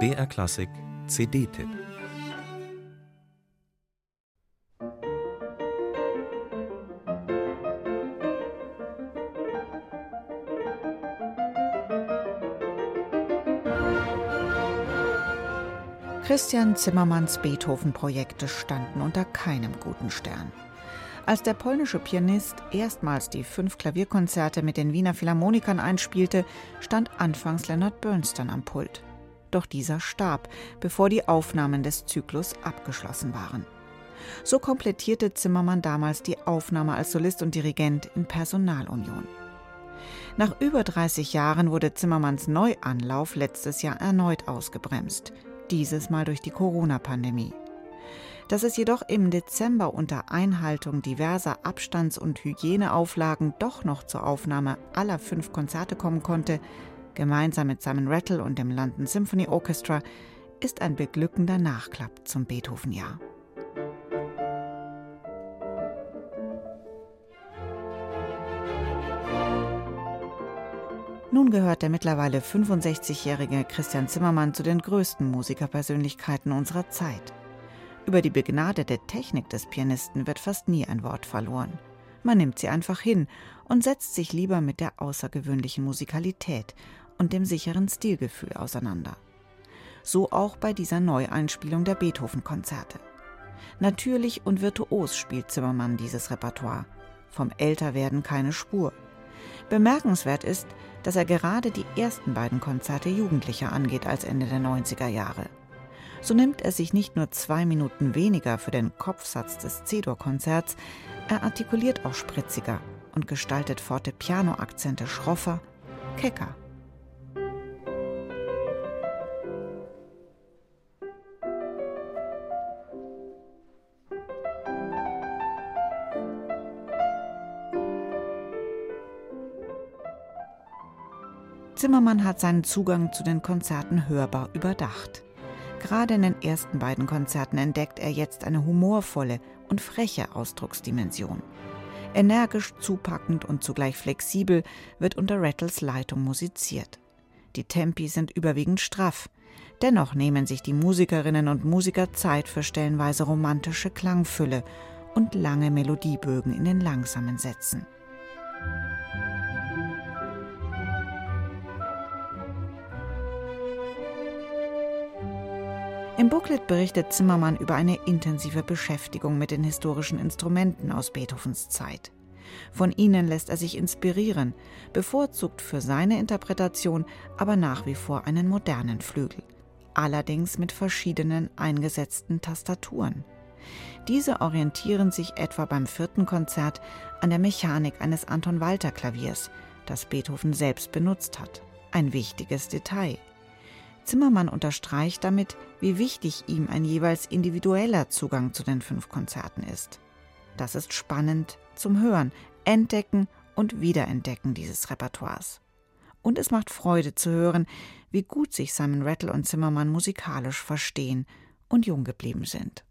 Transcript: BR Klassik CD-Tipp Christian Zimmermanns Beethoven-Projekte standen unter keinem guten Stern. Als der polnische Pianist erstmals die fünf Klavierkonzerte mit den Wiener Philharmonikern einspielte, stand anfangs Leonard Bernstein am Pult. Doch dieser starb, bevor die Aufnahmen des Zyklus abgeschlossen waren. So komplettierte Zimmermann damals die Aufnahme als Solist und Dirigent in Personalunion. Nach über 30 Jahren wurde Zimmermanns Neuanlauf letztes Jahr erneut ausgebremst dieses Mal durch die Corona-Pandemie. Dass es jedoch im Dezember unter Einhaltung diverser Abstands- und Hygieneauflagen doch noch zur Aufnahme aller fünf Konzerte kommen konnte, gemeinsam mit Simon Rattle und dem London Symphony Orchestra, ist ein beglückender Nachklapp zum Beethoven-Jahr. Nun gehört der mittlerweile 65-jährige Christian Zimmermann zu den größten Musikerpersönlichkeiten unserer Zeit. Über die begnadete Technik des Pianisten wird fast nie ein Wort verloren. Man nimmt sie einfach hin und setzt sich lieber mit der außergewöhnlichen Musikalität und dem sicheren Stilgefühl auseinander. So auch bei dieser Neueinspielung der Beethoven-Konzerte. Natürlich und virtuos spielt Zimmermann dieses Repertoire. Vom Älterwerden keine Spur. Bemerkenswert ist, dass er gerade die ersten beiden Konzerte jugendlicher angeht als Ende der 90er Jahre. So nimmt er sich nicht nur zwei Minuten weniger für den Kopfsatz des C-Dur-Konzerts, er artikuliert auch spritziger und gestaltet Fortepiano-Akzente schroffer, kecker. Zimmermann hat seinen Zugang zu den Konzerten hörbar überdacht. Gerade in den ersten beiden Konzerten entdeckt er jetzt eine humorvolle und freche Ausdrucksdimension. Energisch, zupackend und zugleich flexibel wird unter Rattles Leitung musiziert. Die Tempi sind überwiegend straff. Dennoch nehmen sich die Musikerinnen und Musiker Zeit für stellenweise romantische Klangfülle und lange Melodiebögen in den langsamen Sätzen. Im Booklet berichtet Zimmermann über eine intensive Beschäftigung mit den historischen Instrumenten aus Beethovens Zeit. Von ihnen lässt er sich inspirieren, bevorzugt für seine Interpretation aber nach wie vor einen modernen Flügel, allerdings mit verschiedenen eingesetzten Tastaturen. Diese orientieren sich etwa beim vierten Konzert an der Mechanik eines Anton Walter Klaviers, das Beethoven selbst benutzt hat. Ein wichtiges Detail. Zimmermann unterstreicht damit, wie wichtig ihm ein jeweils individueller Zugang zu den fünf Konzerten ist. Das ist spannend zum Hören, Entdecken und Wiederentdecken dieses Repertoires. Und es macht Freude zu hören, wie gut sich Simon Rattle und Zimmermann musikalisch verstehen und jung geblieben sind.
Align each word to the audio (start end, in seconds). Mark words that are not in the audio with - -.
BR 0.00 0.26
Klassik 0.26 0.68
CD-Tipp 1.06 1.68
Christian 16.26 16.74
Zimmermanns 16.74 17.38
Beethoven-Projekte 17.38 18.48
standen 18.48 19.02
unter 19.02 19.24
keinem 19.24 19.78
guten 19.78 20.10
Stern. 20.10 20.50
Als 21.26 21.42
der 21.42 21.54
polnische 21.54 21.98
Pianist 21.98 22.56
erstmals 22.70 23.30
die 23.30 23.44
fünf 23.44 23.78
Klavierkonzerte 23.78 24.62
mit 24.62 24.76
den 24.76 24.92
Wiener 24.92 25.14
Philharmonikern 25.14 25.80
einspielte, 25.80 26.44
stand 26.80 27.10
anfangs 27.18 27.66
Leonard 27.66 28.00
Bernstein 28.00 28.50
am 28.50 28.62
Pult. 28.62 29.02
Doch 29.50 29.64
dieser 29.64 30.00
starb, 30.00 30.48
bevor 30.80 31.08
die 31.08 31.26
Aufnahmen 31.26 31.82
des 31.82 32.04
Zyklus 32.04 32.54
abgeschlossen 32.62 33.32
waren. 33.32 33.64
So 34.42 34.58
komplettierte 34.58 35.32
Zimmermann 35.32 35.80
damals 35.80 36.22
die 36.22 36.38
Aufnahme 36.38 36.94
als 36.94 37.12
Solist 37.12 37.42
und 37.42 37.54
Dirigent 37.54 38.10
in 38.14 38.26
Personalunion. 38.26 39.26
Nach 40.36 40.60
über 40.60 40.84
30 40.84 41.32
Jahren 41.32 41.70
wurde 41.70 41.94
Zimmermanns 41.94 42.48
Neuanlauf 42.48 43.36
letztes 43.36 43.82
Jahr 43.82 44.00
erneut 44.00 44.48
ausgebremst 44.48 45.32
dieses 45.70 46.10
Mal 46.10 46.24
durch 46.24 46.40
die 46.40 46.50
Corona-Pandemie. 46.50 47.52
Dass 48.48 48.62
es 48.62 48.76
jedoch 48.76 49.02
im 49.08 49.30
Dezember 49.30 49.94
unter 49.94 50.30
Einhaltung 50.30 51.00
diverser 51.00 51.64
Abstands- 51.64 52.18
und 52.18 52.44
Hygieneauflagen 52.44 53.54
doch 53.58 53.84
noch 53.84 54.02
zur 54.02 54.26
Aufnahme 54.26 54.76
aller 54.92 55.18
fünf 55.18 55.52
Konzerte 55.52 55.96
kommen 55.96 56.22
konnte, 56.22 56.60
gemeinsam 57.14 57.68
mit 57.68 57.80
Simon 57.80 58.08
Rattle 58.08 58.42
und 58.42 58.58
dem 58.58 58.70
London 58.70 59.06
Symphony 59.06 59.48
Orchestra, 59.48 60.00
ist 60.60 60.82
ein 60.82 60.94
beglückender 60.94 61.58
Nachklapp 61.58 62.26
zum 62.28 62.44
Beethoven-Jahr. 62.44 63.18
Nun 71.34 71.50
gehört 71.50 71.82
der 71.82 71.90
mittlerweile 71.90 72.38
65-jährige 72.38 73.64
Christian 73.64 74.06
Zimmermann 74.06 74.54
zu 74.54 74.62
den 74.62 74.78
größten 74.78 75.28
Musikerpersönlichkeiten 75.28 76.52
unserer 76.52 76.88
Zeit. 76.90 77.32
Über 78.06 78.20
die 78.20 78.30
begnadete 78.30 78.98
Technik 79.06 79.48
des 79.48 79.66
Pianisten 79.66 80.26
wird 80.26 80.38
fast 80.38 80.68
nie 80.68 80.86
ein 80.86 81.02
Wort 81.02 81.24
verloren. 81.24 81.78
Man 82.22 82.38
nimmt 82.38 82.58
sie 82.58 82.68
einfach 82.68 83.00
hin 83.00 83.28
und 83.64 83.82
setzt 83.82 84.14
sich 84.14 84.32
lieber 84.32 84.60
mit 84.60 84.80
der 84.80 84.92
außergewöhnlichen 84.96 85.84
Musikalität 85.84 86.74
und 87.18 87.32
dem 87.32 87.44
sicheren 87.44 87.88
Stilgefühl 87.88 88.52
auseinander. 88.52 89.16
So 90.02 90.30
auch 90.30 90.56
bei 90.56 90.74
dieser 90.74 91.00
Neueinspielung 91.00 91.84
der 91.84 91.94
Beethoven-Konzerte. 91.94 93.00
Natürlich 93.80 94.42
und 94.44 94.60
virtuos 94.60 95.16
spielt 95.16 95.50
Zimmermann 95.50 95.96
dieses 95.96 96.30
Repertoire. 96.30 96.84
Vom 97.30 97.50
Älterwerden 97.56 98.22
keine 98.22 98.52
Spur. 98.52 98.92
Bemerkenswert 99.70 100.44
ist, 100.44 100.66
dass 101.02 101.16
er 101.16 101.24
gerade 101.24 101.70
die 101.70 101.86
ersten 101.96 102.34
beiden 102.34 102.60
Konzerte 102.60 103.08
jugendlicher 103.08 103.72
angeht 103.72 104.06
als 104.06 104.24
Ende 104.24 104.46
der 104.46 104.60
90er 104.60 105.08
Jahre. 105.08 105.46
So 106.24 106.32
nimmt 106.32 106.62
er 106.62 106.72
sich 106.72 106.94
nicht 106.94 107.16
nur 107.16 107.30
zwei 107.32 107.66
Minuten 107.66 108.14
weniger 108.14 108.56
für 108.56 108.70
den 108.70 108.96
Kopfsatz 108.96 109.58
des 109.58 109.84
C-Dur-Konzerts, 109.84 110.74
er 111.28 111.42
artikuliert 111.42 112.06
auch 112.06 112.14
spritziger 112.14 112.80
und 113.14 113.28
gestaltet 113.28 113.78
Fortepiano-Akzente 113.78 115.06
schroffer, 115.06 115.60
kecker. 116.16 116.56
Zimmermann 131.74 132.24
hat 132.24 132.40
seinen 132.40 132.64
Zugang 132.64 133.12
zu 133.12 133.22
den 133.22 133.42
Konzerten 133.42 134.08
hörbar 134.08 134.48
überdacht. 134.54 135.22
Gerade 135.84 136.14
in 136.14 136.22
den 136.22 136.40
ersten 136.40 136.78
beiden 136.78 137.06
Konzerten 137.06 137.58
entdeckt 137.58 137.98
er 137.98 138.08
jetzt 138.10 138.44
eine 138.44 138.64
humorvolle 138.64 139.38
und 139.68 139.82
freche 139.82 140.34
Ausdrucksdimension. 140.34 141.42
Energisch, 142.14 142.72
zupackend 142.80 143.44
und 143.44 143.62
zugleich 143.62 143.94
flexibel 143.94 144.62
wird 144.98 145.16
unter 145.16 145.42
Rattles 145.42 145.82
Leitung 145.82 146.22
musiziert. 146.22 146.98
Die 147.54 147.64
Tempi 147.64 148.08
sind 148.08 148.30
überwiegend 148.30 148.80
straff. 148.80 149.28
Dennoch 149.82 150.14
nehmen 150.14 150.46
sich 150.46 150.62
die 150.62 150.72
Musikerinnen 150.72 151.48
und 151.48 151.66
Musiker 151.66 152.14
Zeit 152.14 152.48
für 152.48 152.62
stellenweise 152.62 153.24
romantische 153.24 153.90
Klangfülle 153.90 154.64
und 155.14 155.34
lange 155.34 155.70
Melodiebögen 155.70 156.54
in 156.54 156.64
den 156.64 156.80
langsamen 156.80 157.36
Sätzen. 157.36 157.84
Im 166.16 166.28
Booklet 166.28 166.68
berichtet 166.68 167.12
Zimmermann 167.12 167.56
über 167.56 167.74
eine 167.74 167.96
intensive 168.06 168.62
Beschäftigung 168.62 169.36
mit 169.36 169.50
den 169.50 169.64
historischen 169.64 170.20
Instrumenten 170.20 170.92
aus 170.92 171.12
Beethovens 171.12 171.68
Zeit. 171.68 172.12
Von 172.72 172.92
ihnen 172.92 173.26
lässt 173.26 173.50
er 173.50 173.56
sich 173.56 173.76
inspirieren, 173.76 174.54
bevorzugt 174.92 175.60
für 175.60 175.80
seine 175.80 176.20
Interpretation 176.20 177.04
aber 177.36 177.56
nach 177.56 177.84
wie 177.84 177.96
vor 177.96 178.28
einen 178.28 178.48
modernen 178.48 179.00
Flügel, 179.00 179.42
allerdings 179.92 180.56
mit 180.56 180.70
verschiedenen 180.70 181.50
eingesetzten 181.56 182.40
Tastaturen. 182.40 183.24
Diese 184.06 184.40
orientieren 184.40 185.10
sich 185.10 185.32
etwa 185.36 185.64
beim 185.64 185.88
vierten 185.88 186.26
Konzert 186.26 186.80
an 187.22 187.30
der 187.30 187.40
Mechanik 187.40 188.00
eines 188.00 188.28
Anton 188.28 188.60
Walter 188.60 188.92
Klaviers, 188.92 189.50
das 189.86 190.04
Beethoven 190.04 190.52
selbst 190.52 190.92
benutzt 190.92 191.40
hat. 191.40 191.62
Ein 191.90 192.12
wichtiges 192.12 192.68
Detail. 192.68 193.18
Zimmermann 194.04 194.48
unterstreicht 194.48 195.24
damit, 195.24 195.56
wie 195.80 195.98
wichtig 195.98 196.44
ihm 196.46 196.68
ein 196.68 196.84
jeweils 196.84 197.26
individueller 197.26 198.08
Zugang 198.08 198.52
zu 198.52 198.62
den 198.62 198.80
fünf 198.80 199.08
Konzerten 199.08 199.62
ist. 199.62 200.00
Das 200.56 200.74
ist 200.74 200.92
spannend 200.92 201.58
zum 201.74 202.00
Hören, 202.00 202.32
Entdecken 202.64 203.28
und 203.54 203.80
Wiederentdecken 203.80 204.54
dieses 204.54 204.90
Repertoires. 204.90 205.60
Und 206.22 206.38
es 206.38 206.50
macht 206.50 206.70
Freude 206.70 207.14
zu 207.14 207.30
hören, 207.30 207.66
wie 208.10 208.22
gut 208.22 208.52
sich 208.52 208.72
Simon 208.72 209.02
Rattle 209.02 209.32
und 209.32 209.46
Zimmermann 209.46 209.88
musikalisch 209.88 210.62
verstehen 210.62 211.26
und 211.68 211.86
jung 211.86 212.04
geblieben 212.04 212.44
sind. 212.44 212.84